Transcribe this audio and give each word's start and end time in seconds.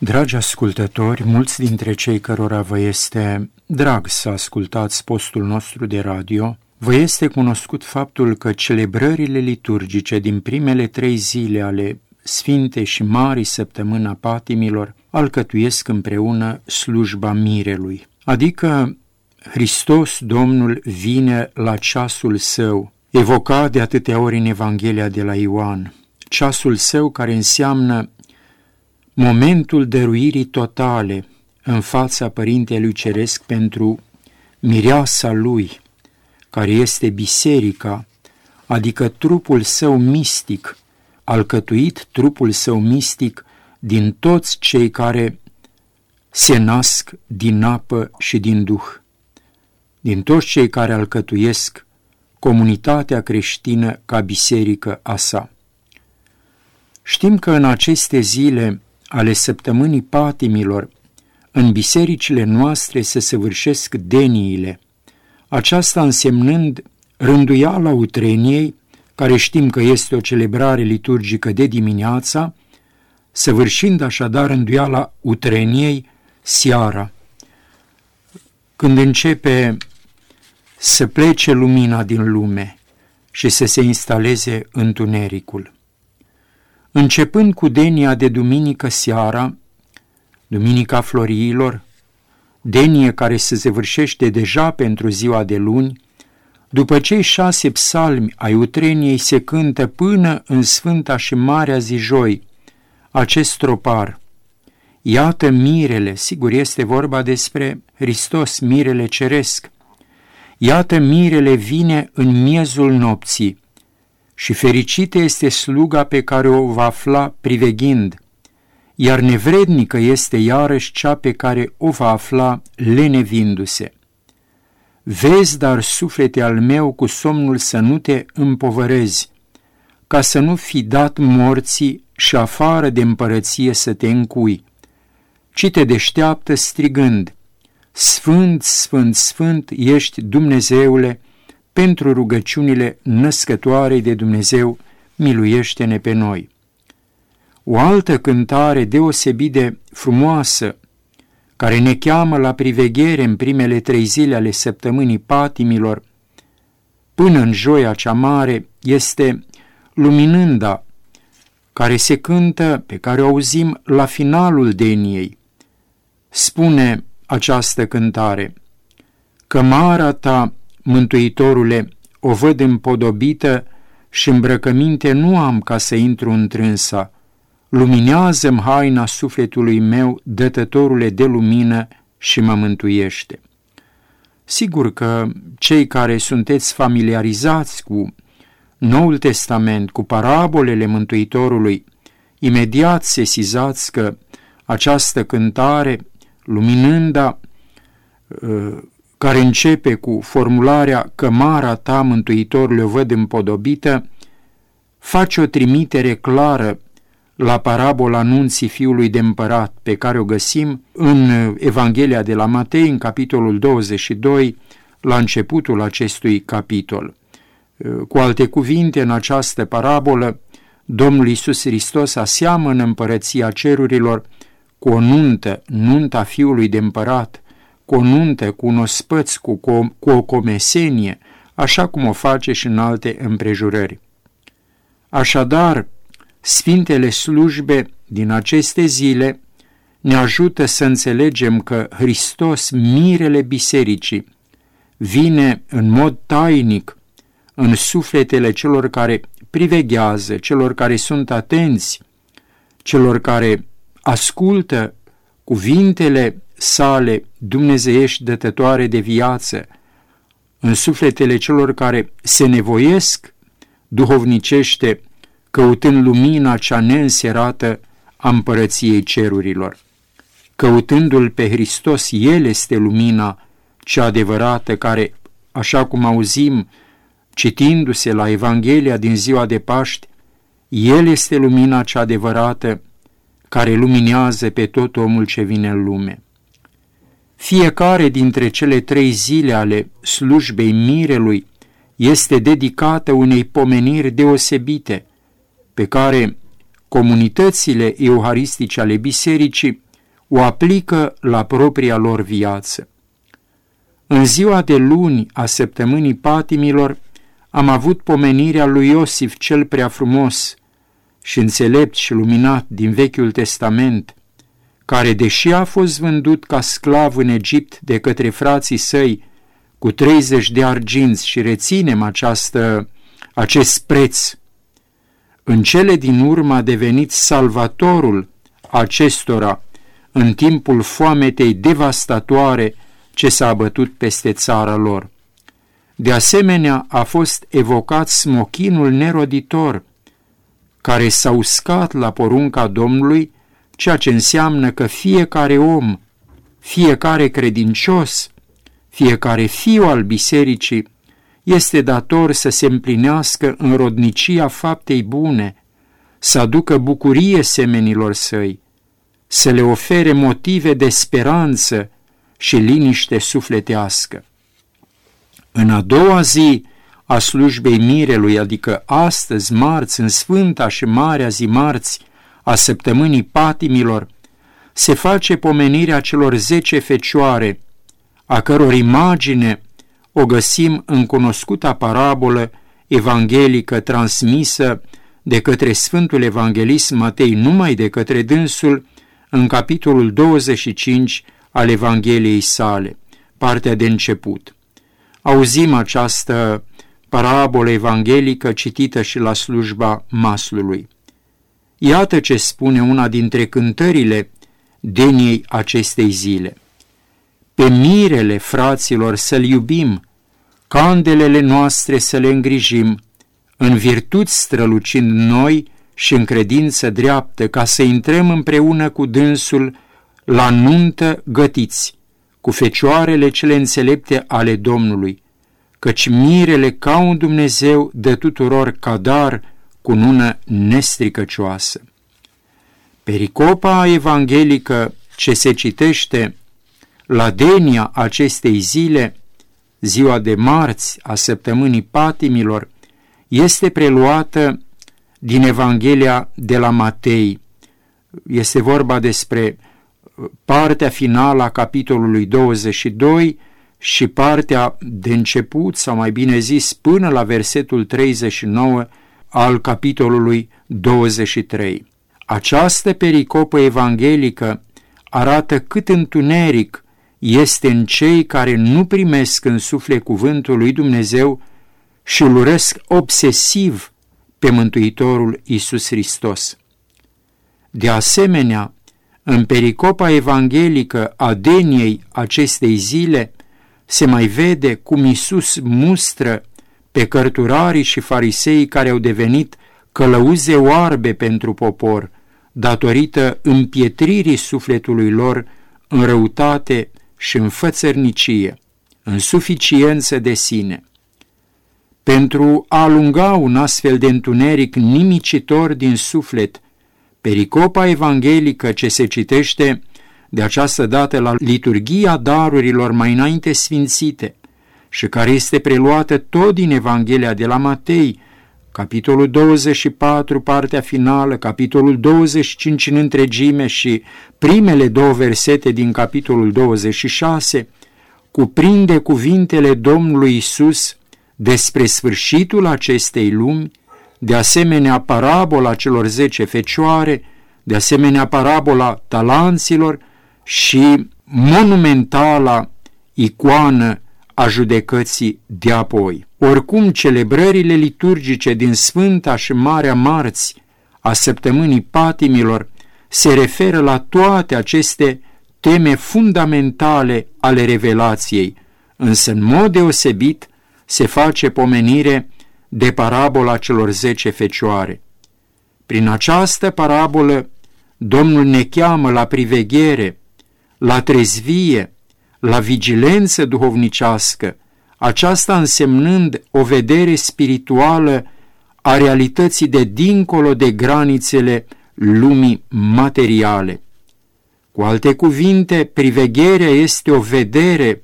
Dragi 0.00 0.36
ascultători, 0.36 1.22
mulți 1.24 1.60
dintre 1.60 1.92
cei 1.92 2.20
cărora 2.20 2.62
vă 2.62 2.78
este 2.78 3.50
drag 3.66 4.06
să 4.06 4.28
ascultați 4.28 5.04
postul 5.04 5.44
nostru 5.44 5.86
de 5.86 6.00
radio, 6.00 6.56
vă 6.76 6.94
este 6.94 7.26
cunoscut 7.26 7.84
faptul 7.84 8.36
că 8.36 8.52
celebrările 8.52 9.38
liturgice 9.38 10.18
din 10.18 10.40
primele 10.40 10.86
trei 10.86 11.16
zile 11.16 11.60
ale 11.60 12.00
Sfinte 12.22 12.84
și 12.84 13.02
Mari 13.02 13.44
Săptămâna 13.44 14.16
Patimilor 14.20 14.94
alcătuiesc 15.10 15.88
împreună 15.88 16.60
slujba 16.66 17.32
mirelui, 17.32 18.06
adică 18.24 18.96
Hristos 19.38 20.18
Domnul 20.20 20.80
vine 20.84 21.50
la 21.54 21.76
ceasul 21.76 22.36
său, 22.36 22.92
evocat 23.10 23.72
de 23.72 23.80
atâtea 23.80 24.18
ori 24.18 24.38
în 24.38 24.44
Evanghelia 24.44 25.08
de 25.08 25.22
la 25.22 25.34
Ioan, 25.34 25.94
ceasul 26.28 26.74
său 26.74 27.10
care 27.10 27.34
înseamnă 27.34 28.10
momentul 29.20 29.88
dăruirii 29.88 30.44
totale 30.44 31.26
în 31.62 31.80
fața 31.80 32.28
Părintelui 32.28 32.92
Ceresc 32.92 33.42
pentru 33.42 34.00
mireasa 34.58 35.32
lui, 35.32 35.80
care 36.50 36.70
este 36.70 37.10
biserica, 37.10 38.06
adică 38.66 39.08
trupul 39.08 39.62
său 39.62 39.98
mistic, 39.98 40.78
alcătuit 41.24 42.06
trupul 42.12 42.50
său 42.50 42.80
mistic 42.80 43.44
din 43.78 44.16
toți 44.18 44.58
cei 44.58 44.90
care 44.90 45.38
se 46.30 46.56
nasc 46.56 47.10
din 47.26 47.62
apă 47.62 48.10
și 48.18 48.38
din 48.38 48.64
duh, 48.64 48.84
din 50.00 50.22
toți 50.22 50.46
cei 50.46 50.68
care 50.68 50.92
alcătuiesc 50.92 51.86
comunitatea 52.38 53.20
creștină 53.20 54.00
ca 54.04 54.20
biserică 54.20 55.00
a 55.02 55.16
sa. 55.16 55.50
Știm 57.02 57.38
că 57.38 57.50
în 57.50 57.64
aceste 57.64 58.20
zile 58.20 58.80
ale 59.08 59.32
săptămânii 59.32 60.02
patimilor, 60.02 60.88
în 61.50 61.72
bisericile 61.72 62.44
noastre 62.44 63.02
se 63.02 63.20
săvârșesc 63.20 63.94
deniile, 63.94 64.80
aceasta 65.48 66.02
însemnând 66.02 66.82
rânduiala 67.16 67.90
utreniei, 67.90 68.74
care 69.14 69.36
știm 69.36 69.70
că 69.70 69.80
este 69.80 70.14
o 70.16 70.20
celebrare 70.20 70.82
liturgică 70.82 71.52
de 71.52 71.66
dimineața, 71.66 72.54
săvârșind 73.32 74.00
așadar 74.00 74.46
rânduiala 74.46 75.12
utreniei 75.20 76.08
seara, 76.42 77.10
când 78.76 78.98
începe 78.98 79.76
să 80.78 81.06
plece 81.06 81.52
lumina 81.52 82.02
din 82.02 82.30
lume 82.30 82.78
și 83.30 83.48
să 83.48 83.64
se 83.64 83.80
instaleze 83.80 84.66
întunericul. 84.72 85.72
Începând 86.92 87.54
cu 87.54 87.68
denia 87.68 88.14
de 88.14 88.28
duminică 88.28 88.88
seara, 88.88 89.54
Duminica 90.46 91.00
Floriilor, 91.00 91.80
denie 92.60 93.12
care 93.12 93.36
se 93.36 93.54
zăvârșește 93.54 94.28
deja 94.28 94.70
pentru 94.70 95.08
ziua 95.08 95.44
de 95.44 95.56
luni, 95.56 96.00
după 96.68 96.98
cei 96.98 97.22
șase 97.22 97.70
psalmi 97.70 98.32
ai 98.36 98.54
utreniei 98.54 99.18
se 99.18 99.40
cântă 99.40 99.86
până 99.86 100.42
în 100.46 100.62
Sfânta 100.62 101.16
și 101.16 101.34
Marea 101.34 101.78
zi 101.78 101.96
joi 101.96 102.42
acest 103.10 103.56
tropar. 103.56 104.20
Iată 105.02 105.50
mirele, 105.50 106.14
sigur 106.14 106.52
este 106.52 106.84
vorba 106.84 107.22
despre 107.22 107.82
Hristos, 107.94 108.58
mirele 108.58 109.06
ceresc. 109.06 109.70
Iată 110.58 110.98
mirele 110.98 111.54
vine 111.54 112.10
în 112.12 112.42
miezul 112.42 112.92
nopții, 112.92 113.58
și 114.40 114.52
fericită 114.52 115.18
este 115.18 115.48
sluga 115.48 116.04
pe 116.04 116.22
care 116.22 116.48
o 116.48 116.66
va 116.66 116.84
afla 116.84 117.34
priveghind, 117.40 118.14
iar 118.94 119.20
nevrednică 119.20 119.96
este 119.96 120.36
iarăși 120.36 120.92
cea 120.92 121.14
pe 121.14 121.32
care 121.32 121.72
o 121.76 121.90
va 121.90 122.10
afla 122.10 122.62
lenevindu-se. 122.74 123.92
Vezi, 125.02 125.58
dar, 125.58 125.82
suflete 125.82 126.42
al 126.42 126.60
meu, 126.60 126.92
cu 126.92 127.06
somnul 127.06 127.56
să 127.56 127.78
nu 127.78 127.98
te 127.98 128.24
împovărezi, 128.32 129.30
ca 130.06 130.20
să 130.20 130.38
nu 130.38 130.56
fi 130.56 130.82
dat 130.82 131.18
morții 131.18 132.04
și 132.16 132.36
afară 132.36 132.90
de 132.90 133.00
împărăție 133.00 133.72
să 133.72 133.94
te 133.94 134.08
încui, 134.08 134.64
ci 135.54 135.70
te 135.70 135.84
deșteaptă 135.84 136.54
strigând, 136.54 137.34
Sfânt, 137.92 138.62
Sfânt, 138.62 139.14
Sfânt 139.14 139.70
ești 139.76 140.22
Dumnezeule, 140.22 141.20
pentru 141.78 142.12
rugăciunile 142.12 142.98
născătoare 143.02 144.00
de 144.00 144.14
Dumnezeu, 144.14 144.78
miluiește-ne 145.14 145.98
pe 145.98 146.12
noi. 146.12 146.48
O 147.64 147.78
altă 147.78 148.18
cântare 148.18 148.84
deosebit 148.84 149.52
de 149.52 149.78
frumoasă, 149.92 150.76
care 151.56 151.78
ne 151.78 151.94
cheamă 151.94 152.36
la 152.36 152.54
priveghere 152.54 153.24
în 153.24 153.36
primele 153.36 153.80
trei 153.80 154.04
zile 154.04 154.34
ale 154.34 154.50
săptămânii 154.50 155.18
patimilor, 155.18 156.02
până 157.14 157.38
în 157.38 157.52
joia 157.52 157.94
cea 157.94 158.12
mare, 158.12 158.68
este 158.82 159.44
Luminânda, 159.94 160.84
care 161.72 161.96
se 161.96 162.16
cântă, 162.16 162.82
pe 162.86 162.96
care 162.96 163.22
o 163.22 163.26
auzim 163.26 163.80
la 163.84 164.04
finalul 164.04 164.70
deniei. 164.70 165.38
Spune 166.28 167.04
această 167.26 167.86
cântare, 167.86 168.54
Cămara 169.46 170.12
ta 170.12 170.52
Mântuitorule, 170.90 171.88
o 172.20 172.32
văd 172.32 172.60
împodobită 172.60 173.66
și 174.10 174.28
îmbrăcăminte 174.28 175.12
nu 175.12 175.38
am 175.38 175.60
ca 175.60 175.78
să 175.78 175.94
intru 175.94 176.30
întrânsa. 176.30 177.12
Luminează-mi 177.68 178.60
haina 178.60 179.06
sufletului 179.06 179.78
meu, 179.78 180.20
dătătorule 180.22 181.10
de 181.10 181.24
lumină 181.24 181.88
și 182.18 182.40
mă 182.40 182.54
mântuiește. 182.54 183.40
Sigur 184.44 184.92
că 184.92 185.26
cei 185.58 185.86
care 185.86 186.16
sunteți 186.16 186.72
familiarizați 186.72 187.82
cu 187.84 188.14
Noul 188.78 189.18
Testament, 189.18 189.90
cu 189.90 190.02
parabolele 190.02 190.86
Mântuitorului, 190.86 191.84
imediat 192.38 193.04
sesizați 193.04 193.92
că 193.92 194.16
această 194.64 195.24
cântare, 195.24 195.98
luminânda, 196.44 197.40
care 199.18 199.40
începe 199.40 199.94
cu 199.94 200.20
formularea 200.22 201.12
cămara 201.14 201.74
ta, 201.74 202.02
Mântuitorule, 202.02 202.82
o 202.82 202.88
văd 202.88 203.10
împodobită, 203.10 204.06
face 204.98 205.40
o 205.40 205.46
trimitere 205.46 206.14
clară 206.14 206.78
la 207.34 207.58
parabola 207.58 208.18
anunții 208.18 208.68
fiului 208.68 209.08
de 209.08 209.18
împărat 209.18 209.74
pe 209.82 209.94
care 209.94 210.18
o 210.18 210.24
găsim 210.24 210.84
în 210.92 211.30
Evanghelia 211.58 212.22
de 212.22 212.34
la 212.34 212.46
Matei, 212.46 212.88
în 212.88 212.98
capitolul 212.98 213.58
22, 213.58 214.56
la 215.00 215.16
începutul 215.16 215.80
acestui 215.80 216.40
capitol. 216.40 217.14
Cu 218.08 218.18
alte 218.18 218.46
cuvinte, 218.46 219.00
în 219.00 219.10
această 219.10 219.64
parabolă, 219.64 220.40
Domnul 220.84 221.28
Isus 221.28 221.62
Hristos 221.62 222.16
aseamănă 222.16 222.82
împărăția 222.82 223.50
cerurilor 223.50 224.22
cu 224.78 224.88
o 224.88 225.00
nuntă, 225.00 225.62
nunta 225.66 226.22
fiului 226.22 226.68
de 226.68 226.78
împărat, 226.78 227.42
cu 227.88 227.94
o 227.94 228.02
nuntă, 228.02 228.52
cu 228.52 228.66
un 228.66 228.78
ospăț, 228.78 229.34
cu, 229.34 229.56
cu, 229.56 229.96
cu 229.98 230.10
o 230.10 230.22
comesenie, 230.22 231.18
așa 231.54 231.86
cum 231.86 232.06
o 232.06 232.12
face 232.12 232.52
și 232.52 232.66
în 232.66 232.78
alte 232.78 233.16
împrejurări. 233.20 233.98
Așadar, 235.08 235.86
sfintele 236.40 237.10
slujbe 237.10 237.90
din 238.06 238.30
aceste 238.30 238.84
zile 238.84 239.40
ne 240.00 240.14
ajută 240.14 240.64
să 240.64 240.84
înțelegem 240.84 241.60
că 241.60 241.88
Hristos, 241.90 242.70
mirele 242.70 243.42
bisericii, 243.42 244.26
vine 244.96 245.62
în 245.68 245.88
mod 245.88 246.18
tainic 246.26 246.98
în 247.54 247.74
sufletele 247.74 248.52
celor 248.52 248.88
care 248.88 249.20
priveghează, 249.50 250.36
celor 250.36 250.74
care 250.74 250.96
sunt 250.96 251.30
atenți, 251.30 252.00
celor 252.76 253.20
care 253.20 253.66
ascultă 254.00 254.94
cuvintele 255.44 256.42
sale 256.58 257.24
dumnezeiești 257.38 258.24
dătătoare 258.24 258.86
de 258.86 258.98
viață 258.98 259.66
în 260.60 260.74
sufletele 260.74 261.36
celor 261.36 261.74
care 261.74 262.12
se 262.22 262.46
nevoiesc 262.46 263.34
duhovnicește 263.88 265.00
căutând 265.50 266.04
lumina 266.04 266.56
cea 266.56 266.80
neînserată 266.80 267.80
a 268.16 268.28
împărăției 268.28 269.02
cerurilor. 269.02 269.76
Căutându-L 270.56 271.30
pe 271.30 271.50
Hristos, 271.50 272.08
El 272.10 272.44
este 272.44 272.76
lumina 272.76 273.42
cea 273.78 274.04
adevărată 274.04 274.76
care, 274.76 275.14
așa 275.52 275.86
cum 275.86 276.04
auzim, 276.04 276.68
citindu-se 277.34 278.12
la 278.12 278.30
Evanghelia 278.30 278.96
din 278.96 279.16
ziua 279.16 279.46
de 279.46 279.58
Paști, 279.58 280.06
El 280.68 281.06
este 281.06 281.36
lumina 281.36 281.82
cea 281.82 282.00
adevărată 282.00 282.80
care 283.48 283.74
luminează 283.74 284.50
pe 284.50 284.66
tot 284.66 284.96
omul 284.96 285.26
ce 285.26 285.42
vine 285.42 285.68
în 285.68 285.84
lume. 285.84 286.22
Fiecare 287.38 288.08
dintre 288.08 288.48
cele 288.48 288.80
trei 288.80 289.10
zile 289.10 289.52
ale 289.52 289.90
slujbei 290.02 290.72
mirelui 290.72 291.46
este 291.96 292.38
dedicată 292.38 293.12
unei 293.12 293.44
pomeniri 293.44 294.10
deosebite, 294.10 295.06
pe 295.74 295.86
care 295.86 296.36
comunitățile 296.88 297.94
euharistice 298.02 298.80
ale 298.80 298.96
bisericii 298.96 299.82
o 300.28 300.42
aplică 300.42 301.14
la 301.20 301.44
propria 301.44 301.96
lor 301.96 302.22
viață. 302.22 302.88
În 304.06 304.24
ziua 304.24 304.62
de 304.62 304.76
luni 304.76 305.26
a 305.32 305.46
săptămânii 305.46 306.14
patimilor 306.14 306.98
am 307.50 307.68
avut 307.68 308.00
pomenirea 308.00 308.66
lui 308.66 308.88
Iosif 308.88 309.36
cel 309.36 309.64
prea 309.64 309.88
frumos 309.88 310.54
și 311.22 311.38
înțelept 311.38 311.94
și 311.94 312.12
luminat 312.12 312.64
din 312.68 312.92
Vechiul 312.92 313.32
Testament, 313.32 314.14
care, 314.88 315.12
deși 315.12 315.52
a 315.52 315.64
fost 315.64 316.00
vândut 316.00 316.44
ca 316.44 316.60
sclav 316.60 317.16
în 317.16 317.28
Egipt 317.28 317.80
de 317.80 317.98
către 317.98 318.30
frații 318.30 318.76
săi 318.76 319.24
cu 319.78 319.90
30 319.90 320.50
de 320.50 320.64
arginți 320.64 321.26
și 321.26 321.42
reținem 321.42 322.02
această, 322.02 322.88
acest 323.34 323.86
preț, 323.86 324.34
în 325.42 325.62
cele 325.62 325.96
din 325.96 326.20
urmă 326.20 326.54
a 326.54 326.62
devenit 326.62 327.10
salvatorul 327.10 328.28
acestora 328.70 329.62
în 330.12 330.34
timpul 330.34 330.82
foametei 330.82 331.54
devastatoare 331.54 332.74
ce 333.14 333.28
s-a 333.28 333.48
abătut 333.48 333.96
peste 333.96 334.32
țara 334.32 334.74
lor. 334.76 335.10
De 335.94 336.12
asemenea, 336.12 336.86
a 336.88 337.02
fost 337.02 337.46
evocat 337.48 338.08
smochinul 338.08 338.90
neroditor, 338.90 339.82
care 340.80 341.08
s-a 341.08 341.30
uscat 341.30 341.92
la 341.92 342.10
porunca 342.10 342.66
Domnului, 342.66 343.36
ceea 343.78 343.96
ce 343.96 344.10
înseamnă 344.10 344.70
că 344.70 344.86
fiecare 344.86 345.58
om, 345.58 345.98
fiecare 346.58 347.28
credincios, 347.28 348.30
fiecare 348.88 349.44
fiu 349.44 349.84
al 349.84 350.02
bisericii, 350.02 350.86
este 351.42 351.80
dator 351.82 352.32
să 352.32 352.48
se 352.48 352.66
împlinească 352.66 353.54
în 353.58 353.76
rodnicia 353.76 354.48
faptei 354.48 355.02
bune, 355.02 355.64
să 356.18 356.38
aducă 356.38 356.78
bucurie 356.78 357.42
semenilor 357.42 358.14
săi, 358.14 358.60
să 359.26 359.50
le 359.50 359.62
ofere 359.62 360.12
motive 360.12 360.74
de 360.74 360.88
speranță 360.88 361.90
și 362.38 362.56
liniște 362.56 363.18
sufletească. 363.18 364.24
În 365.52 365.70
a 365.70 365.80
doua 365.80 366.20
zi 366.20 366.64
a 367.04 367.18
slujbei 367.18 367.78
mirelui, 367.78 368.38
adică 368.38 368.82
astăzi, 368.86 369.52
marți, 369.52 370.00
în 370.00 370.08
sfânta 370.08 370.68
și 370.68 370.84
marea 370.84 371.28
zi 371.28 371.46
marți 371.46 372.06
a 372.48 372.54
săptămânii 372.54 373.22
patimilor, 373.22 374.08
se 374.72 374.94
face 374.94 375.36
pomenirea 375.36 376.00
celor 376.00 376.36
zece 376.36 376.78
fecioare, 376.78 377.60
a 378.24 378.40
căror 378.40 378.72
imagine 378.72 379.62
o 380.12 380.26
găsim 380.26 380.82
în 380.86 381.06
cunoscuta 381.06 381.74
parabolă 381.74 382.50
evanghelică 382.86 383.80
transmisă 383.80 384.82
de 385.22 385.40
către 385.40 385.72
Sfântul 385.72 386.22
Evanghelist 386.22 386.90
Matei 386.90 387.34
numai 387.34 387.74
de 387.74 387.88
către 387.88 388.22
dânsul 388.22 388.86
în 389.30 389.46
capitolul 389.46 390.12
25 390.12 391.24
al 391.50 391.68
Evangheliei 391.68 392.40
sale, 392.40 392.98
partea 393.38 393.74
de 393.74 393.86
început. 393.86 394.54
Auzim 395.22 395.74
această 395.74 396.64
parabolă 397.08 397.70
evanghelică 397.70 398.52
citită 398.52 399.02
și 399.02 399.18
la 399.18 399.32
slujba 399.32 400.04
maslului. 400.08 400.88
Iată 401.78 402.20
ce 402.20 402.36
spune 402.36 402.82
una 402.82 403.08
dintre 403.08 403.46
cântările 403.46 404.30
deniei 404.80 405.44
acestei 405.48 406.10
zile. 406.10 406.56
Pe 407.54 407.68
mirele 407.68 408.38
fraților 408.38 409.16
să-l 409.16 409.44
iubim, 409.44 410.02
candelele 410.68 411.40
noastre 411.40 411.98
să 411.98 412.16
le 412.16 412.28
îngrijim, 412.28 412.98
în 413.56 413.76
virtuți 413.76 414.40
strălucind 414.40 415.10
noi 415.10 415.66
și 415.94 416.14
în 416.14 416.24
credință 416.24 416.90
dreaptă, 416.90 417.48
ca 417.48 417.64
să 417.64 417.82
intrăm 417.82 418.30
împreună 418.30 418.90
cu 418.90 419.06
dânsul 419.06 419.76
la 420.24 420.50
nuntă 420.50 421.22
gătiți, 421.24 421.94
cu 422.40 422.50
fecioarele 422.50 423.28
cele 423.28 423.54
înțelepte 423.54 424.24
ale 424.26 424.56
Domnului, 424.56 425.22
căci 425.78 426.08
mirele 426.08 426.72
ca 426.72 426.98
un 426.98 427.18
Dumnezeu 427.18 427.90
de 427.94 428.14
tuturor 428.14 428.70
ca 428.70 428.96
dar 428.96 429.42
cu 429.88 429.94
nună 429.94 430.38
nestricăcioasă. 430.44 431.80
Pericopa 433.02 433.86
evanghelică 433.86 434.94
ce 435.16 435.34
se 435.34 435.52
citește 435.52 436.36
la 437.06 437.30
denia 437.30 437.90
acestei 437.94 438.58
zile, 438.58 439.16
ziua 439.80 440.18
de 440.18 440.34
marți 440.34 440.98
a 441.02 441.14
săptămânii 441.14 441.82
patimilor, 441.82 442.68
este 443.28 443.68
preluată 443.68 444.60
din 445.18 445.42
Evanghelia 445.42 446.28
de 446.34 446.58
la 446.58 446.70
Matei. 446.70 447.40
Este 448.26 448.62
vorba 448.62 448.98
despre 448.98 449.58
partea 450.44 450.88
finală 450.88 451.42
a 451.42 451.48
capitolului 451.48 452.26
22 452.26 453.38
și 453.78 454.06
partea 454.06 454.76
de 454.80 455.12
început, 455.12 455.76
sau 455.76 455.96
mai 455.96 456.10
bine 456.10 456.38
zis, 456.38 456.72
până 456.72 457.08
la 457.08 457.22
versetul 457.22 457.84
39 457.84 458.86
al 459.28 459.60
capitolului 459.60 460.48
23. 460.66 461.86
Această 462.26 462.92
pericopă 462.92 463.58
evanghelică 463.58 464.62
arată 465.04 465.60
cât 465.60 465.88
întuneric 465.88 466.84
este 467.18 467.70
în 467.70 467.86
cei 467.86 468.26
care 468.26 468.54
nu 468.54 468.84
primesc 468.84 469.44
în 469.44 469.58
suflet 469.58 470.02
cuvântul 470.02 470.58
lui 470.58 470.72
Dumnezeu 470.72 471.42
și 472.02 472.22
îl 472.22 472.36
urăsc 472.36 472.76
obsesiv 472.86 473.92
pe 474.38 474.50
Mântuitorul 474.50 475.40
Isus 475.44 475.86
Hristos. 475.86 476.56
De 477.70 477.88
asemenea, 477.88 478.72
în 479.22 479.44
pericopa 479.44 480.10
evanghelică 480.10 481.12
a 481.16 481.34
deniei 481.34 482.02
acestei 482.12 482.76
zile 482.76 483.32
se 483.84 484.06
mai 484.06 484.26
vede 484.26 484.74
cum 484.74 485.04
Isus 485.04 485.58
mustră 485.58 486.42
pe 486.92 487.06
cărturarii 487.06 487.82
și 487.82 488.00
farisei 488.00 488.66
care 488.66 488.88
au 488.88 488.98
devenit 488.98 489.56
călăuze 489.92 490.56
oarbe 490.56 491.12
pentru 491.12 491.54
popor, 491.54 492.10
datorită 492.52 493.38
împietririi 493.42 494.36
sufletului 494.36 495.10
lor 495.10 495.44
în 495.88 496.02
răutate 496.04 496.90
și 497.16 497.36
în 497.36 497.48
fățărnicie, 497.48 498.58
în 499.02 499.18
suficiență 499.18 500.18
de 500.18 500.34
sine. 500.34 500.82
Pentru 502.02 502.64
a 502.68 502.82
alunga 502.82 503.32
un 503.32 503.56
astfel 503.56 503.98
de 503.98 504.06
întuneric 504.06 504.74
nimicitor 504.74 505.74
din 505.74 505.96
suflet, 505.96 506.60
pericopa 507.20 507.86
evanghelică 507.86 508.72
ce 508.72 508.88
se 508.88 509.06
citește 509.06 509.82
de 510.28 510.42
această 510.42 510.86
dată 510.86 511.20
la 511.20 511.34
liturgia 511.38 512.16
darurilor 512.16 512.90
mai 512.90 513.12
înainte 513.12 513.52
sfințite 513.52 514.34
și 514.88 515.06
care 515.06 515.30
este 515.30 515.58
preluată 515.58 516.18
tot 516.18 516.54
din 516.54 516.70
Evanghelia 516.70 517.34
de 517.34 517.46
la 517.46 517.56
Matei, 517.56 518.20
capitolul 518.72 519.30
24, 519.30 520.40
partea 520.40 520.80
finală, 520.80 521.36
capitolul 521.36 522.00
25 522.00 522.86
în 522.86 522.96
întregime 522.96 523.66
și 523.66 524.02
primele 524.38 524.88
două 524.88 525.12
versete 525.12 525.70
din 525.70 525.92
capitolul 525.92 526.52
26, 526.52 527.68
cuprinde 528.30 528.98
cuvintele 528.98 529.74
Domnului 529.74 530.36
Isus 530.36 530.96
despre 531.36 531.86
sfârșitul 531.86 532.66
acestei 532.66 533.30
lumi, 533.30 533.70
de 534.18 534.34
asemenea 534.34 535.00
parabola 535.00 535.74
celor 535.74 536.06
zece 536.06 536.44
fecioare, 536.44 537.22
de 537.62 537.74
asemenea 537.74 538.26
parabola 538.26 539.02
talanților 539.08 539.98
și 540.42 541.08
monumentala 541.24 542.70
icoană 543.14 544.00
a 544.38 544.48
judecății 544.48 545.40
de 545.46 545.72
apoi. 545.72 546.26
Oricum, 546.38 546.90
celebrările 546.90 547.74
liturgice 547.74 548.54
din 548.54 548.74
Sfânta 548.74 549.36
și 549.36 549.52
Marea 549.52 549.94
Marți 549.94 550.62
a 551.00 551.12
săptămânii 551.12 551.80
patimilor 551.80 552.68
se 553.08 553.34
referă 553.34 553.80
la 553.80 553.98
toate 553.98 554.54
aceste 554.54 555.20
teme 555.60 555.94
fundamentale 555.94 557.26
ale 557.40 557.64
revelației, 557.64 558.54
însă 558.96 559.30
în 559.30 559.42
mod 559.42 559.72
deosebit 559.72 560.48
se 560.84 561.06
face 561.06 561.48
pomenire 561.48 562.30
de 562.68 562.92
parabola 562.92 563.56
celor 563.56 563.90
zece 563.90 564.30
fecioare. 564.30 565.02
Prin 565.86 566.08
această 566.08 566.70
parabolă, 566.70 567.48
Domnul 567.96 568.44
ne 568.44 568.64
cheamă 568.64 569.10
la 569.10 569.24
priveghere, 569.24 570.20
la 570.78 571.02
trezvie, 571.02 571.92
la 572.38 572.60
vigilență 572.60 573.44
duhovnicească, 573.44 574.56
aceasta 574.96 575.58
însemnând 575.58 576.42
o 576.50 576.62
vedere 576.62 577.14
spirituală 577.14 578.26
a 578.82 578.96
realității 578.96 579.68
de 579.68 579.84
dincolo 579.84 580.54
de 580.54 580.70
granițele 580.70 581.66
lumii 581.94 582.62
materiale. 582.68 583.82
Cu 584.72 584.82
alte 584.82 585.14
cuvinte, 585.14 585.84
privegherea 585.84 586.68
este 586.68 587.10
o 587.10 587.20
vedere 587.20 588.02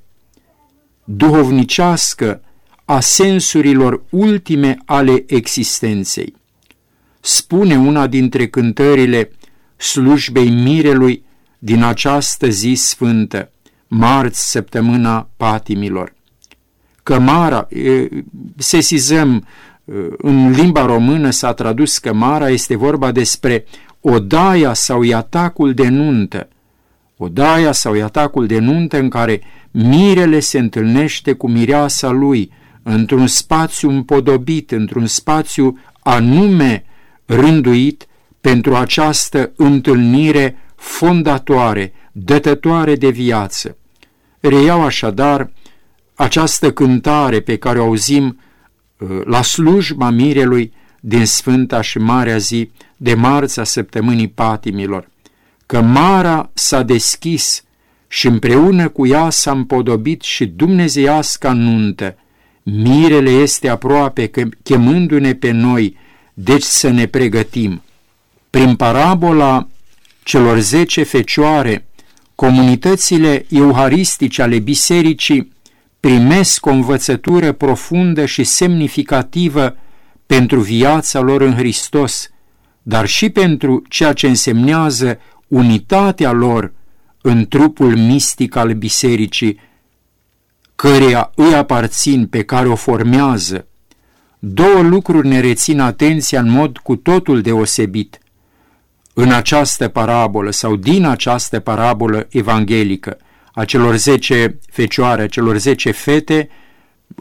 duhovnicească 1.04 2.40
a 2.84 3.00
sensurilor 3.00 4.02
ultime 4.10 4.78
ale 4.84 5.24
existenței. 5.26 6.34
Spune 7.20 7.76
una 7.76 8.06
dintre 8.06 8.48
cântările 8.48 9.30
slujbei 9.76 10.50
mirelui 10.50 11.24
din 11.58 11.82
această 11.82 12.48
zi 12.48 12.74
sfântă, 12.74 13.52
marți, 13.88 14.50
săptămâna 14.50 15.28
patimilor. 15.36 16.14
Cămara, 17.02 17.68
sesizăm, 18.56 19.46
în 20.16 20.50
limba 20.50 20.84
română 20.84 21.30
s-a 21.30 21.52
tradus 21.52 21.98
cămara, 21.98 22.48
este 22.48 22.76
vorba 22.76 23.12
despre 23.12 23.64
odaia 24.00 24.72
sau 24.72 25.02
iatacul 25.02 25.74
de 25.74 25.88
nuntă. 25.88 26.48
Odaia 27.16 27.72
sau 27.72 27.94
iatacul 27.94 28.46
de 28.46 28.58
nuntă 28.58 28.98
în 28.98 29.08
care 29.08 29.42
mirele 29.70 30.40
se 30.40 30.58
întâlnește 30.58 31.32
cu 31.32 31.48
mireasa 31.48 32.10
lui, 32.10 32.52
într-un 32.82 33.26
spațiu 33.26 33.90
împodobit, 33.90 34.70
într-un 34.70 35.06
spațiu 35.06 35.78
anume 36.00 36.84
rânduit 37.26 38.06
pentru 38.40 38.74
această 38.74 39.52
întâlnire 39.56 40.56
fondatoare, 40.76 41.92
dătătoare 42.16 42.94
de 42.96 43.08
viață. 43.08 43.76
Reiau 44.40 44.84
așadar 44.84 45.50
această 46.14 46.72
cântare 46.72 47.40
pe 47.40 47.56
care 47.56 47.78
o 47.78 47.84
auzim 47.84 48.40
uh, 48.98 49.20
la 49.24 49.42
slujba 49.42 50.10
mirelui 50.10 50.72
din 51.00 51.26
Sfânta 51.26 51.80
și 51.80 51.98
Marea 51.98 52.36
Zi 52.36 52.70
de 52.96 53.14
marța 53.14 53.64
săptămânii 53.64 54.28
patimilor, 54.28 55.08
că 55.66 55.80
Mara 55.80 56.50
s-a 56.52 56.82
deschis 56.82 57.64
și 58.08 58.26
împreună 58.26 58.88
cu 58.88 59.06
ea 59.06 59.30
s-a 59.30 59.50
împodobit 59.50 60.22
și 60.22 60.46
dumnezeiasca 60.46 61.52
nuntă. 61.52 62.16
Mirele 62.62 63.30
este 63.30 63.68
aproape, 63.68 64.30
chemându-ne 64.62 65.34
pe 65.34 65.50
noi, 65.50 65.96
deci 66.34 66.62
să 66.62 66.88
ne 66.88 67.06
pregătim. 67.06 67.82
Prin 68.50 68.76
parabola 68.76 69.68
celor 70.22 70.58
zece 70.58 71.02
fecioare, 71.02 71.86
comunitățile 72.34 73.46
euharistice 73.48 74.42
ale 74.42 74.58
bisericii 74.58 75.52
primesc 76.00 76.66
o 76.66 76.70
învățătură 76.70 77.52
profundă 77.52 78.24
și 78.24 78.44
semnificativă 78.44 79.76
pentru 80.26 80.60
viața 80.60 81.20
lor 81.20 81.40
în 81.40 81.54
Hristos, 81.54 82.28
dar 82.82 83.06
și 83.06 83.30
pentru 83.30 83.82
ceea 83.88 84.12
ce 84.12 84.26
însemnează 84.26 85.18
unitatea 85.48 86.32
lor 86.32 86.72
în 87.20 87.46
trupul 87.48 87.96
mistic 87.96 88.56
al 88.56 88.72
bisericii, 88.72 89.60
căreia 90.74 91.30
îi 91.34 91.54
aparțin, 91.54 92.26
pe 92.26 92.42
care 92.42 92.68
o 92.68 92.74
formează. 92.74 93.66
Două 94.38 94.80
lucruri 94.80 95.28
ne 95.28 95.40
rețin 95.40 95.80
atenția 95.80 96.40
în 96.40 96.48
mod 96.50 96.78
cu 96.78 96.96
totul 96.96 97.40
deosebit. 97.40 98.18
În 99.16 99.32
această 99.32 99.88
parabolă 99.88 100.50
sau 100.50 100.76
din 100.76 101.04
această 101.04 101.60
parabolă 101.60 102.26
evanghelică 102.30 103.16
a 103.52 103.64
celor 103.64 103.96
zece 103.96 104.58
fecioare, 104.70 105.22
a 105.22 105.26
celor 105.26 105.56
zece 105.56 105.90
fete, 105.90 106.48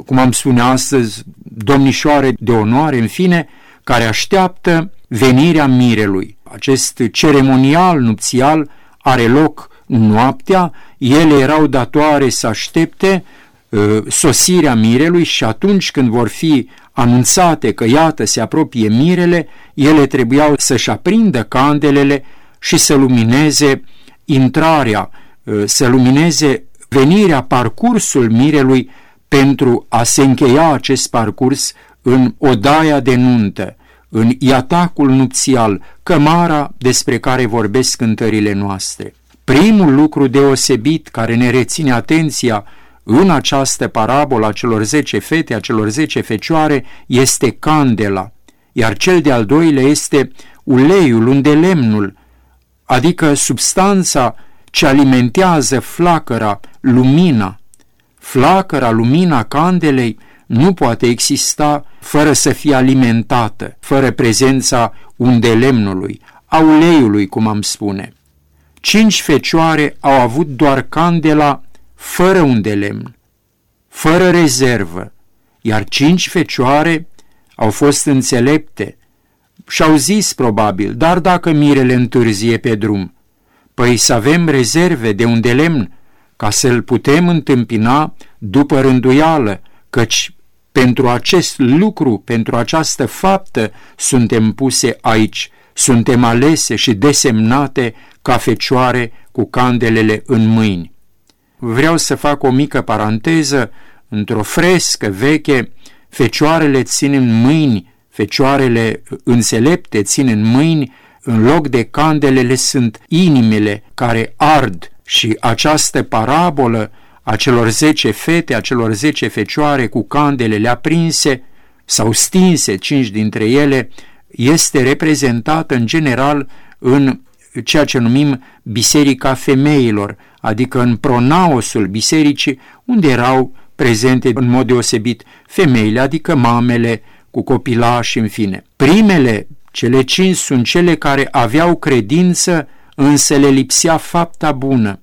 cum 0.05 0.17
am 0.17 0.31
spune 0.31 0.62
astăzi, 0.62 1.23
domnișoare 1.43 2.33
de 2.39 2.51
onoare, 2.51 2.97
în 2.97 3.07
fine, 3.07 3.47
care 3.83 4.03
așteaptă 4.03 4.91
venirea 5.07 5.67
mirelui. 5.67 6.38
Acest 6.43 7.01
ceremonial 7.12 8.00
nupțial 8.00 8.69
are 8.97 9.27
loc 9.27 9.69
noaptea, 9.85 10.71
ele 10.97 11.33
erau 11.33 11.67
datoare 11.67 12.29
să 12.29 12.47
aștepte 12.47 13.23
uh, 13.69 13.97
sosirea 14.07 14.75
mirelui 14.75 15.23
și 15.23 15.43
atunci 15.43 15.91
când 15.91 16.09
vor 16.09 16.27
fi 16.27 16.69
anunțate 16.93 17.71
că 17.71 17.85
iată 17.85 18.25
se 18.25 18.41
apropie 18.41 18.88
mirele, 18.88 19.47
ele 19.73 20.05
trebuiau 20.05 20.53
să-și 20.57 20.89
aprindă 20.89 21.43
candelele 21.43 22.23
și 22.59 22.77
să 22.77 22.93
lumineze 22.93 23.83
intrarea, 24.25 25.09
uh, 25.43 25.63
să 25.65 25.88
lumineze 25.88 26.63
venirea, 26.89 27.43
parcursul 27.43 28.31
mirelui 28.31 28.89
pentru 29.27 29.85
a 29.89 30.03
se 30.03 30.23
încheia 30.23 30.71
acest 30.71 31.09
parcurs 31.09 31.73
în 32.01 32.33
odaia 32.38 33.00
de 33.00 33.15
nuntă, 33.15 33.75
în 34.09 34.31
iatacul 34.39 35.09
nupțial, 35.09 35.81
cămara 36.03 36.73
despre 36.77 37.19
care 37.19 37.45
vorbesc 37.45 37.97
cântările 37.97 38.53
noastre. 38.53 39.13
Primul 39.43 39.95
lucru 39.95 40.27
deosebit 40.27 41.07
care 41.07 41.35
ne 41.35 41.50
reține 41.50 41.91
atenția 41.91 42.63
în 43.03 43.29
această 43.29 43.88
parabolă 43.88 44.48
a 44.48 44.51
celor 44.51 44.83
zece 44.83 45.19
fete, 45.19 45.53
a 45.53 45.60
celor 45.60 45.89
zece 45.89 46.22
fecioare, 46.22 46.86
este 47.05 47.51
candela, 47.51 48.31
iar 48.72 48.98
cel 48.98 49.22
de-al 49.22 49.45
doilea 49.45 49.83
este 49.83 50.31
uleiul, 50.63 51.27
undelemnul, 51.27 52.17
adică 52.83 53.33
substanța 53.33 54.36
ce 54.65 54.88
alimentează 54.88 55.79
flacăra, 55.79 56.60
lumina. 56.79 57.60
Flacăra, 58.19 58.91
lumina 58.91 59.43
candelei 59.43 60.17
nu 60.45 60.74
poate 60.74 61.05
exista 61.07 61.86
fără 62.00 62.33
să 62.33 62.51
fie 62.51 62.74
alimentată, 62.74 63.77
fără 63.79 64.12
prezența 64.12 64.93
undelemnului, 65.15 66.22
a 66.45 66.60
uleiului, 66.60 67.27
cum 67.27 67.48
am 67.48 67.62
spune. 67.62 68.13
Cinci 68.74 69.22
fecioare 69.22 69.98
au 70.00 70.22
avut 70.22 70.48
doar 70.48 70.81
candela 70.81 71.62
fără 72.03 72.41
un 72.41 72.62
de 72.62 72.74
lemn, 72.74 73.15
fără 73.88 74.29
rezervă, 74.29 75.13
iar 75.62 75.83
cinci 75.83 76.29
fecioare 76.29 77.07
au 77.55 77.69
fost 77.69 78.05
înțelepte 78.05 78.98
și-au 79.67 79.95
zis 79.95 80.33
probabil, 80.33 80.95
dar 80.95 81.19
dacă 81.19 81.51
mirele 81.51 81.93
întârzie 81.93 82.57
pe 82.57 82.75
drum, 82.75 83.13
păi 83.74 83.98
să 83.98 84.13
avem 84.13 84.48
rezerve 84.48 85.12
de 85.12 85.25
un 85.25 85.41
de 85.41 85.53
lemn 85.53 85.98
ca 86.36 86.50
să-l 86.50 86.81
putem 86.81 87.27
întâmpina 87.27 88.15
după 88.38 88.81
rânduială, 88.81 89.62
căci 89.89 90.36
pentru 90.72 91.10
acest 91.10 91.60
lucru, 91.60 92.17
pentru 92.17 92.55
această 92.55 93.05
faptă 93.05 93.72
suntem 93.95 94.51
puse 94.51 94.98
aici, 95.01 95.50
suntem 95.74 96.24
alese 96.24 96.75
și 96.75 96.93
desemnate 96.93 97.93
ca 98.22 98.38
fecioare 98.38 99.12
cu 99.31 99.50
candelele 99.50 100.24
în 100.25 100.48
mâini. 100.48 100.92
Vreau 101.65 101.98
să 101.98 102.15
fac 102.15 102.43
o 102.43 102.51
mică 102.51 102.82
paranteză, 102.82 103.72
într-o 104.10 104.43
frescă 104.43 105.08
veche, 105.10 105.72
fecioarele 106.10 106.84
țin 106.84 107.13
în 107.13 107.41
mâini, 107.41 107.93
fecioarele 108.10 109.03
înțelepte 109.24 110.01
țin 110.01 110.27
în 110.27 110.43
mâini, 110.43 110.93
în 111.22 111.43
loc 111.43 111.67
de 111.67 111.84
candelele 111.84 112.55
sunt 112.55 113.00
inimile 113.08 113.84
care 113.93 114.34
ard. 114.38 114.91
Și 115.05 115.38
această 115.39 116.03
parabolă 116.03 116.91
a 117.22 117.36
celor 117.36 117.70
zece 117.70 118.12
fete, 118.12 118.55
a 118.55 118.62
celor 118.62 118.93
zece 118.93 119.27
fecioare 119.27 119.88
cu 119.88 120.03
candelele 120.03 120.70
aprinse 120.70 121.43
sau 121.86 122.12
stinse, 122.12 122.75
cinci 122.75 123.10
dintre 123.10 123.46
ele, 123.46 123.89
este 124.27 124.82
reprezentată 124.82 125.75
în 125.75 125.86
general 125.86 126.50
în 126.79 127.20
ceea 127.63 127.86
ce 127.86 127.98
numim 127.98 128.43
Biserica 128.63 129.34
Femeilor, 129.34 130.17
adică 130.43 130.81
în 130.81 130.95
pronaosul 130.95 131.88
bisericii, 131.88 132.59
unde 132.85 133.09
erau 133.09 133.55
prezente 133.75 134.31
în 134.33 134.47
mod 134.47 134.67
deosebit 134.67 135.23
femeile, 135.47 136.00
adică 136.00 136.35
mamele 136.35 137.01
cu 137.31 137.43
copilași, 137.43 138.19
în 138.19 138.27
fine. 138.27 138.63
Primele, 138.75 139.47
cele 139.71 140.01
cinci, 140.01 140.35
sunt 140.35 140.65
cele 140.65 140.95
care 140.95 141.27
aveau 141.31 141.75
credință, 141.75 142.67
însă 142.95 143.35
le 143.35 143.47
lipsea 143.47 143.97
fapta 143.97 144.51
bună, 144.51 145.00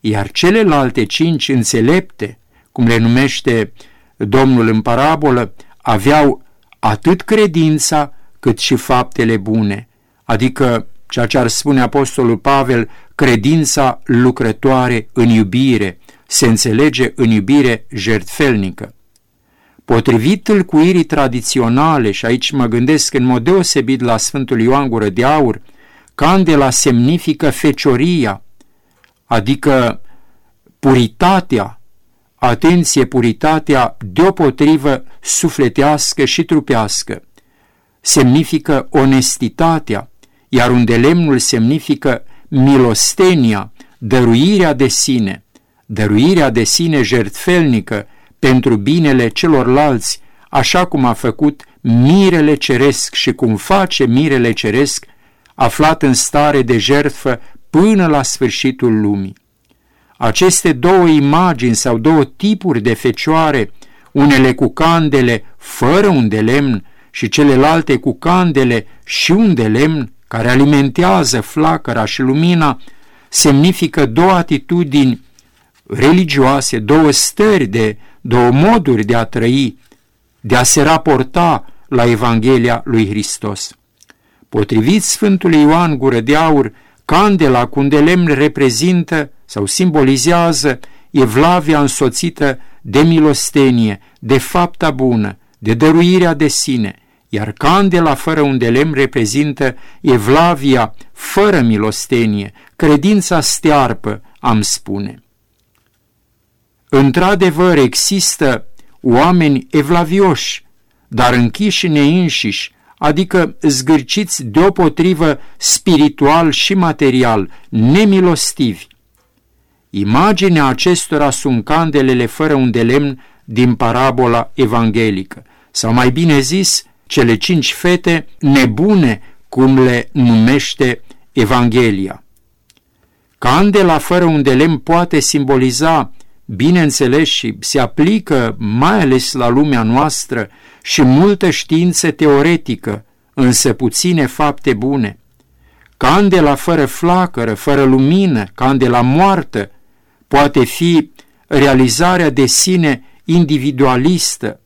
iar 0.00 0.30
celelalte 0.30 1.04
cinci 1.04 1.48
înțelepte, 1.48 2.38
cum 2.72 2.86
le 2.86 2.98
numește 2.98 3.72
Domnul 4.16 4.68
în 4.68 4.80
parabolă, 4.80 5.54
aveau 5.82 6.42
atât 6.78 7.20
credința 7.20 8.14
cât 8.40 8.58
și 8.58 8.76
faptele 8.76 9.36
bune, 9.36 9.88
adică 10.24 10.86
ceea 11.14 11.26
ce 11.26 11.38
ar 11.38 11.48
spune 11.48 11.80
Apostolul 11.80 12.36
Pavel, 12.36 12.90
credința 13.14 14.00
lucrătoare 14.04 15.08
în 15.12 15.28
iubire, 15.28 15.98
se 16.26 16.46
înțelege 16.46 17.12
în 17.14 17.30
iubire 17.30 17.86
jertfelnică. 17.90 18.94
Potrivit 19.84 20.42
tâlcuirii 20.42 21.04
tradiționale, 21.04 22.10
și 22.10 22.26
aici 22.26 22.50
mă 22.50 22.66
gândesc 22.66 23.14
în 23.14 23.24
mod 23.24 23.44
deosebit 23.44 24.00
la 24.00 24.16
Sfântul 24.16 24.60
Ioan 24.60 24.88
Gură 24.88 25.08
de 25.08 25.24
Aur, 25.24 25.60
candela 26.14 26.70
semnifică 26.70 27.50
fecioria, 27.50 28.42
adică 29.24 30.00
puritatea, 30.78 31.80
atenție, 32.34 33.04
puritatea 33.04 33.96
deopotrivă 33.98 35.04
sufletească 35.20 36.24
și 36.24 36.44
trupească, 36.44 37.22
semnifică 38.00 38.86
onestitatea, 38.90 40.08
iar 40.54 40.70
unde 40.70 40.96
lemnul 40.96 41.38
semnifică 41.38 42.22
milostenia, 42.48 43.72
dăruirea 43.98 44.72
de 44.72 44.88
sine, 44.88 45.44
dăruirea 45.86 46.50
de 46.50 46.64
sine 46.64 47.02
jertfelnică 47.02 48.06
pentru 48.38 48.76
binele 48.76 49.28
celorlalți, 49.28 50.20
așa 50.50 50.84
cum 50.84 51.04
a 51.04 51.12
făcut 51.12 51.64
mirele 51.80 52.54
ceresc 52.54 53.14
și 53.14 53.32
cum 53.32 53.56
face 53.56 54.06
mirele 54.06 54.52
ceresc, 54.52 55.06
aflat 55.54 56.02
în 56.02 56.14
stare 56.14 56.62
de 56.62 56.78
jertfă 56.78 57.40
până 57.70 58.06
la 58.06 58.22
sfârșitul 58.22 59.00
lumii. 59.00 59.36
Aceste 60.16 60.72
două 60.72 61.06
imagini 61.06 61.74
sau 61.74 61.98
două 61.98 62.24
tipuri 62.24 62.80
de 62.80 62.94
fecioare, 62.94 63.70
unele 64.12 64.54
cu 64.54 64.72
candele 64.72 65.44
fără 65.56 66.08
un 66.08 66.28
de 66.28 66.40
lemn 66.40 66.84
și 67.10 67.28
celelalte 67.28 67.96
cu 67.96 68.18
candele 68.18 68.86
și 69.04 69.30
un 69.30 69.54
de 69.54 69.66
lemn, 69.66 70.13
care 70.34 70.50
alimentează 70.50 71.40
flacăra 71.40 72.04
și 72.04 72.20
lumina, 72.20 72.80
semnifică 73.28 74.06
două 74.06 74.30
atitudini 74.30 75.24
religioase, 75.86 76.78
două 76.78 77.10
stări 77.10 77.66
de, 77.66 77.96
două 78.20 78.50
moduri 78.50 79.04
de 79.04 79.14
a 79.14 79.24
trăi, 79.24 79.78
de 80.40 80.56
a 80.56 80.62
se 80.62 80.82
raporta 80.82 81.64
la 81.88 82.04
Evanghelia 82.04 82.82
lui 82.84 83.08
Hristos. 83.08 83.70
Potrivit 84.48 85.02
Sfântului 85.02 85.60
Ioan 85.60 85.98
Gură 85.98 86.20
de 86.20 86.36
Aur, 86.36 86.72
candela 87.04 87.66
cu 87.66 87.80
un 87.80 87.88
de 87.88 88.00
lemn 88.00 88.26
reprezintă 88.26 89.30
sau 89.44 89.66
simbolizează 89.66 90.78
evlavia 91.10 91.80
însoțită 91.80 92.58
de 92.80 93.00
milostenie, 93.00 94.00
de 94.20 94.38
fapta 94.38 94.90
bună, 94.90 95.36
de 95.58 95.74
dăruirea 95.74 96.34
de 96.34 96.48
sine, 96.48 96.94
iar 97.34 97.52
candela 97.52 98.14
fără 98.14 98.40
un 98.40 98.58
de 98.58 98.70
lemn 98.70 98.92
reprezintă 98.92 99.76
evlavia 100.00 100.94
fără 101.12 101.60
milostenie, 101.60 102.52
credința 102.76 103.40
stearpă, 103.40 104.22
am 104.38 104.60
spune. 104.60 105.22
Într-adevăr, 106.88 107.78
există 107.78 108.66
oameni 109.00 109.66
evlavioși, 109.70 110.64
dar 111.08 111.32
închiși 111.32 111.86
în 111.86 111.94
ei 111.94 112.20
înșiși, 112.20 112.72
adică 112.98 113.56
zgârciți 113.60 114.44
deopotrivă 114.44 115.38
spiritual 115.56 116.50
și 116.50 116.74
material, 116.74 117.50
nemilostivi. 117.68 118.86
Imaginea 119.90 120.66
acestora 120.66 121.30
sunt 121.30 121.64
candelele 121.64 122.26
fără 122.26 122.54
un 122.54 122.70
de 122.70 122.82
lemn 122.82 123.24
din 123.44 123.74
parabola 123.74 124.50
evanghelică, 124.54 125.42
sau 125.70 125.92
mai 125.92 126.10
bine 126.10 126.38
zis, 126.40 126.84
cele 127.06 127.36
cinci 127.36 127.72
fete 127.72 128.26
nebune, 128.38 129.20
cum 129.48 129.84
le 129.84 130.08
numește 130.12 131.00
Evanghelia. 131.32 132.22
Candela 133.38 133.98
fără 133.98 134.24
un 134.24 134.42
de 134.42 134.54
lemn 134.54 134.78
poate 134.78 135.20
simboliza, 135.20 136.12
bineînțeles 136.44 137.28
și 137.28 137.56
se 137.60 137.78
aplică 137.80 138.56
mai 138.58 139.00
ales 139.00 139.32
la 139.32 139.48
lumea 139.48 139.82
noastră 139.82 140.48
și 140.82 141.02
multă 141.02 141.50
știință 141.50 142.10
teoretică, 142.10 143.04
însă 143.34 143.72
puține 143.72 144.26
fapte 144.26 144.74
bune. 144.74 145.18
Candela 145.96 146.54
fără 146.54 146.86
flacără, 146.86 147.54
fără 147.54 147.84
lumină, 147.84 148.44
candela 148.54 149.00
moartă, 149.00 149.70
poate 150.28 150.64
fi 150.64 151.10
realizarea 151.46 152.30
de 152.30 152.46
sine 152.46 153.02
individualistă, 153.24 154.60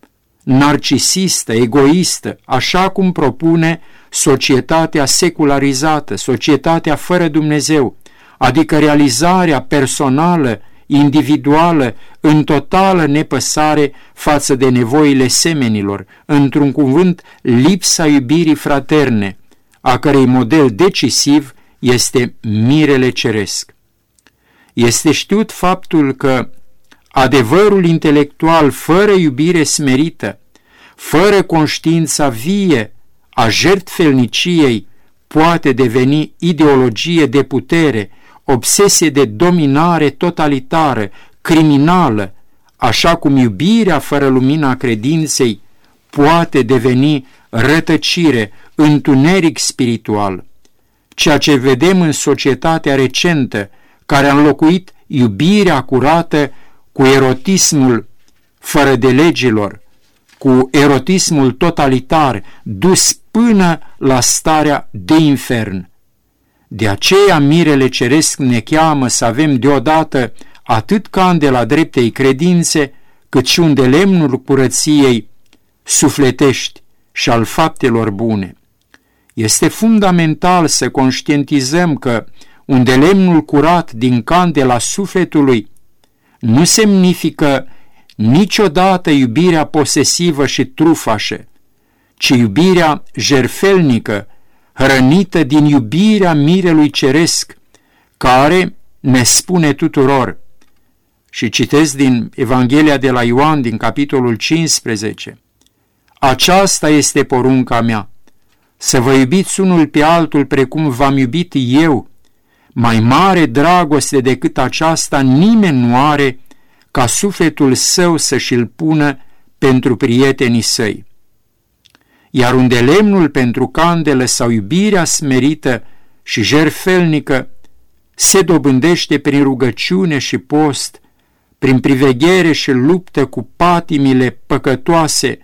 narcisistă, 0.49 1.53
egoistă, 1.53 2.39
așa 2.45 2.89
cum 2.89 3.13
propune 3.13 3.81
societatea 4.09 5.05
secularizată, 5.05 6.17
societatea 6.17 6.95
fără 6.95 7.29
Dumnezeu, 7.29 7.97
adică 8.39 8.79
realizarea 8.79 9.63
personală, 9.63 10.61
individuală, 10.87 11.95
în 12.21 12.45
totală 12.45 13.07
nepăsare 13.07 13.93
față 14.15 14.55
de 14.55 14.69
nevoile 14.69 15.27
semenilor, 15.27 16.07
într-un 16.25 16.73
cuvânt 16.73 17.23
lipsa 17.43 18.07
iubirii 18.07 18.55
fraterne, 18.55 19.39
a 19.81 19.99
cărei 19.99 20.27
model 20.27 20.71
decisiv 20.71 21.55
este 21.79 22.35
mirele 22.43 23.11
ceresc. 23.11 23.75
Este 24.73 25.13
știut 25.13 25.53
faptul 25.53 26.13
că 26.13 26.49
adevărul 27.19 27.85
intelectual 27.85 28.71
fără 28.71 29.11
iubire 29.11 29.63
smerită, 29.63 30.39
fără 30.95 31.43
conștiința 31.43 32.29
vie 32.29 32.93
a 33.31 33.49
jertfelniciei, 33.49 34.87
poate 35.27 35.73
deveni 35.73 36.33
ideologie 36.39 37.27
de 37.27 37.43
putere, 37.43 38.11
obsesie 38.45 39.11
de 39.11 39.25
dominare 39.25 40.11
totalitară, 40.11 41.11
criminală, 41.41 42.35
așa 42.77 43.17
cum 43.17 43.37
iubirea 43.37 43.99
fără 43.99 44.27
lumina 44.27 44.77
credinței 44.77 45.61
poate 46.11 46.63
deveni 46.63 47.27
rătăcire, 47.49 48.53
întuneric 48.75 49.59
spiritual. 49.59 50.45
Ceea 51.09 51.39
ce 51.39 51.55
vedem 51.55 52.01
în 52.01 52.13
societatea 52.13 52.95
recentă, 52.95 53.71
care 54.07 54.27
a 54.27 54.37
înlocuit 54.37 54.93
iubirea 55.07 55.81
curată 55.83 56.53
cu 56.99 57.05
erotismul 57.05 58.09
fără 58.59 58.97
de 58.97 59.09
legilor, 59.09 59.81
cu 60.39 60.69
erotismul 60.71 61.53
totalitar 61.53 62.43
dus 62.63 63.19
până 63.31 63.79
la 63.99 64.21
starea 64.21 64.89
de 64.91 65.15
infern. 65.15 65.89
De 66.69 66.89
aceea 66.89 67.39
mirele 67.39 67.89
ceresc 67.89 68.39
ne 68.39 68.61
cheamă 68.61 69.09
să 69.09 69.25
avem 69.25 69.57
deodată 69.57 70.33
atât 70.63 71.07
candela 71.07 71.65
dreptei 71.65 72.11
credințe, 72.11 72.93
cât 73.29 73.47
și 73.47 73.61
un 73.61 73.75
de 73.75 73.87
lemnul 73.87 74.41
curăției 74.41 75.29
sufletești 75.83 76.83
și 77.13 77.31
al 77.31 77.45
faptelor 77.45 78.11
bune. 78.11 78.57
Este 79.35 79.69
fundamental 79.69 80.67
să 80.67 80.91
conștientizăm 80.91 81.95
că 81.95 82.25
un 82.65 82.85
de 82.85 82.95
lemnul 82.95 83.41
curat 83.41 83.93
din 83.93 84.23
candela 84.23 84.79
sufletului 84.79 85.77
nu 86.39 86.65
semnifică 86.65 87.67
niciodată 88.17 89.11
iubirea 89.11 89.65
posesivă 89.65 90.47
și 90.47 90.65
trufașă, 90.65 91.45
ci 92.17 92.29
iubirea 92.29 93.03
jerfelnică, 93.15 94.27
hrănită 94.73 95.43
din 95.43 95.65
iubirea 95.65 96.35
mirelui 96.35 96.91
ceresc, 96.91 97.57
care 98.17 98.77
ne 99.01 99.23
spune 99.23 99.73
tuturor. 99.73 100.39
Și 101.31 101.49
citesc 101.49 101.97
din 101.97 102.31
Evanghelia 102.35 102.97
de 102.97 103.11
la 103.11 103.23
Ioan, 103.23 103.63
din 103.63 103.77
capitolul 103.77 104.35
15. 104.35 105.39
Aceasta 106.19 106.89
este 106.89 107.25
porunca 107.25 107.81
mea, 107.81 108.11
să 108.77 109.01
vă 109.01 109.13
iubiți 109.13 109.61
unul 109.61 109.87
pe 109.87 110.03
altul 110.03 110.47
precum 110.47 110.91
v-am 110.91 111.17
iubit 111.17 111.53
eu. 111.57 112.08
Mai 112.81 113.01
mare 113.01 113.47
dragoste 113.47 114.21
decât 114.21 114.59
aceasta 114.59 115.21
nimeni 115.21 115.79
nu 115.79 115.97
are 115.97 116.41
ca 116.91 117.07
sufletul 117.07 117.75
său 117.75 118.17
să 118.17 118.37
și-l 118.37 118.67
pună 118.67 119.19
pentru 119.59 119.97
prietenii 119.97 120.61
săi. 120.61 121.05
Iar 122.31 122.55
unde 122.55 122.81
lemnul 122.81 123.29
pentru 123.29 123.67
candelă 123.67 124.25
sau 124.25 124.51
iubirea 124.51 125.05
smerită 125.05 125.83
și 126.23 126.43
jerfelnică 126.43 127.49
se 128.15 128.43
dobândește 128.43 129.19
prin 129.19 129.43
rugăciune 129.43 130.19
și 130.19 130.39
post, 130.39 131.01
prin 131.59 131.81
priveghere 131.81 132.53
și 132.53 132.71
luptă 132.71 133.27
cu 133.27 133.49
patimile 133.57 134.31
păcătoase 134.47 135.39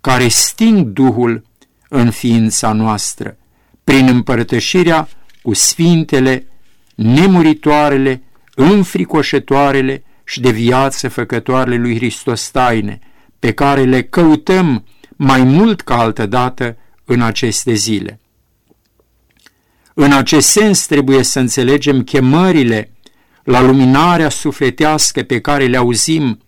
care 0.00 0.28
sting 0.28 0.86
Duhul 0.86 1.44
în 1.88 2.10
ființa 2.10 2.72
noastră, 2.72 3.36
prin 3.84 4.08
împărtășirea 4.08 5.08
cu 5.42 5.54
sfintele, 5.54 6.44
nemuritoarele, 7.02 8.22
înfricoșătoarele 8.54 10.02
și 10.24 10.40
de 10.40 10.50
viață 10.50 11.08
făcătoarele 11.08 11.76
lui 11.76 11.96
Hristos 11.96 12.50
taine, 12.50 12.98
pe 13.38 13.52
care 13.52 13.82
le 13.84 14.02
căutăm 14.02 14.84
mai 15.16 15.42
mult 15.42 15.80
ca 15.80 15.98
altădată 15.98 16.76
în 17.04 17.20
aceste 17.20 17.72
zile. 17.72 18.20
În 19.94 20.12
acest 20.12 20.48
sens 20.48 20.86
trebuie 20.86 21.22
să 21.22 21.38
înțelegem 21.38 22.02
chemările 22.02 22.92
la 23.44 23.60
luminarea 23.60 24.28
sufletească 24.28 25.22
pe 25.22 25.40
care 25.40 25.66
le 25.66 25.76
auzim 25.76 26.40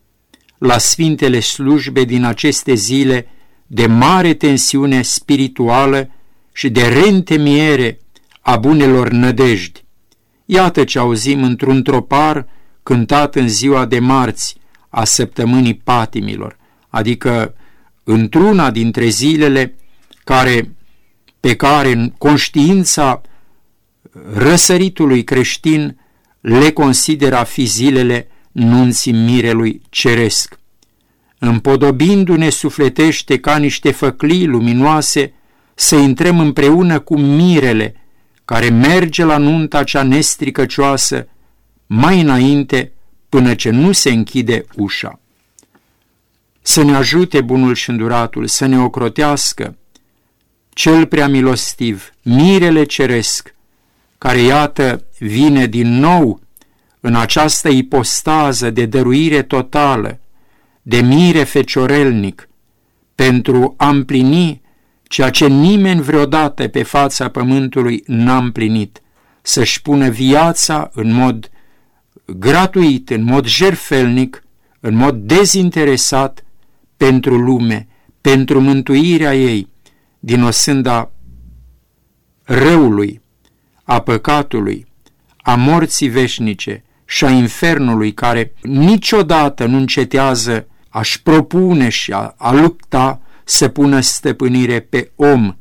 la 0.58 0.78
sfintele 0.78 1.40
slujbe 1.40 2.04
din 2.04 2.24
aceste 2.24 2.74
zile 2.74 3.26
de 3.66 3.86
mare 3.86 4.34
tensiune 4.34 5.02
spirituală 5.02 6.10
și 6.52 6.70
de 6.70 6.86
reîntemiere 6.86 7.98
a 8.40 8.56
bunelor 8.56 9.08
nădejdi. 9.10 9.81
Iată 10.54 10.84
ce 10.84 10.98
auzim 10.98 11.42
într-un 11.42 11.82
tropar 11.82 12.46
cântat 12.82 13.34
în 13.34 13.48
ziua 13.48 13.84
de 13.84 13.98
marți 13.98 14.56
a 14.88 15.04
săptămânii 15.04 15.74
patimilor, 15.74 16.58
adică 16.88 17.54
într-una 18.04 18.70
dintre 18.70 19.08
zilele 19.08 19.74
care, 20.24 20.74
pe 21.40 21.56
care 21.56 21.92
în 21.92 22.10
conștiința 22.18 23.20
răsăritului 24.34 25.24
creștin 25.24 25.98
le 26.40 26.70
consideră 26.70 27.36
a 27.36 27.44
fi 27.44 27.64
zilele 27.64 28.28
nunții 28.52 29.12
mirelui 29.12 29.80
ceresc. 29.88 30.58
Împodobindu-ne 31.38 32.48
sufletește 32.48 33.38
ca 33.38 33.56
niște 33.56 33.90
făclii 33.90 34.46
luminoase, 34.46 35.32
să 35.74 35.96
intrăm 35.96 36.40
împreună 36.40 36.98
cu 36.98 37.18
mirele, 37.18 38.01
care 38.52 38.68
merge 38.68 39.24
la 39.24 39.36
nunta 39.36 39.84
cea 39.84 40.02
nestricăcioasă 40.02 41.28
mai 41.86 42.20
înainte 42.20 42.92
până 43.28 43.54
ce 43.54 43.70
nu 43.70 43.92
se 43.92 44.10
închide 44.10 44.64
ușa. 44.76 45.20
Să 46.62 46.82
ne 46.82 46.94
ajute 46.94 47.40
bunul 47.40 47.74
și 47.74 47.90
înduratul, 47.90 48.46
să 48.46 48.66
ne 48.66 48.80
ocrotească 48.80 49.76
cel 50.68 51.06
prea 51.06 51.28
milostiv, 51.28 52.12
mirele 52.22 52.84
ceresc, 52.84 53.54
care 54.18 54.38
iată 54.38 55.04
vine 55.18 55.66
din 55.66 55.88
nou 55.88 56.40
în 57.00 57.14
această 57.14 57.68
ipostază 57.68 58.70
de 58.70 58.86
dăruire 58.86 59.42
totală, 59.42 60.20
de 60.82 61.00
mire 61.00 61.44
feciorelnic, 61.44 62.48
pentru 63.14 63.74
a 63.76 63.88
împlini 63.88 64.61
ceea 65.12 65.30
ce 65.30 65.46
nimeni 65.46 66.02
vreodată 66.02 66.68
pe 66.68 66.82
fața 66.82 67.28
pământului 67.28 68.02
n-a 68.06 68.36
împlinit, 68.36 69.02
să-și 69.42 69.82
pună 69.82 70.08
viața 70.08 70.90
în 70.92 71.12
mod 71.12 71.50
gratuit, 72.26 73.10
în 73.10 73.22
mod 73.22 73.46
jerfelnic, 73.46 74.44
în 74.80 74.94
mod 74.94 75.14
dezinteresat 75.14 76.44
pentru 76.96 77.36
lume, 77.36 77.88
pentru 78.20 78.60
mântuirea 78.60 79.34
ei 79.34 79.68
din 80.18 80.42
osânda 80.42 81.10
răului, 82.42 83.20
a 83.82 84.00
păcatului, 84.00 84.86
a 85.36 85.54
morții 85.54 86.08
veșnice 86.08 86.84
și 87.04 87.24
a 87.24 87.30
infernului 87.30 88.12
care 88.12 88.52
niciodată 88.62 89.66
nu 89.66 89.76
încetează 89.76 90.66
a-și 90.88 91.22
propune 91.22 91.88
și 91.88 92.12
a, 92.12 92.34
a 92.36 92.52
lupta 92.52 93.21
să 93.44 93.68
pună 93.68 94.00
stăpânire 94.00 94.80
pe 94.80 95.10
om, 95.16 95.56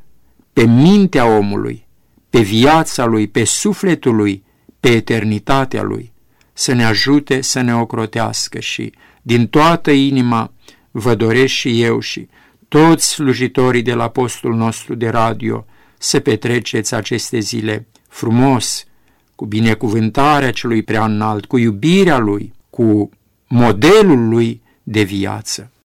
pe 0.54 0.66
mintea 0.66 1.26
omului, 1.26 1.86
pe 2.30 2.40
viața 2.40 3.06
lui, 3.06 3.28
pe 3.28 3.44
sufletul 3.44 4.16
lui, 4.16 4.44
pe 4.80 4.90
eternitatea 4.90 5.82
lui, 5.82 6.12
să 6.54 6.74
ne 6.74 6.86
ajute 6.86 7.42
să 7.42 7.62
ne 7.62 7.76
ocrotească 7.76 8.60
și 8.60 8.92
din 9.22 9.48
toată 9.48 9.92
inima 9.92 10.52
vă 10.92 11.16
doresc 11.16 11.54
și 11.54 11.82
eu 11.82 12.00
și 12.00 12.28
toți 12.68 13.08
slujitorii 13.08 13.82
de 13.82 13.94
la 13.94 14.10
postul 14.10 14.56
nostru 14.56 14.96
de 14.96 15.10
radio 15.10 15.66
să 15.98 16.20
petreceți 16.20 16.94
aceste 16.94 17.40
zile 17.40 17.88
frumos, 18.08 18.86
cu 19.36 19.46
binecuvântarea 19.46 20.52
celui 20.52 20.84
prea 20.84 21.06
înalt, 21.06 21.46
cu 21.46 21.58
iubirea 21.58 22.18
lui, 22.18 22.54
cu 22.70 23.10
modelul 23.48 24.28
lui 24.28 24.62
de 24.84 25.02
viață. 25.02 25.72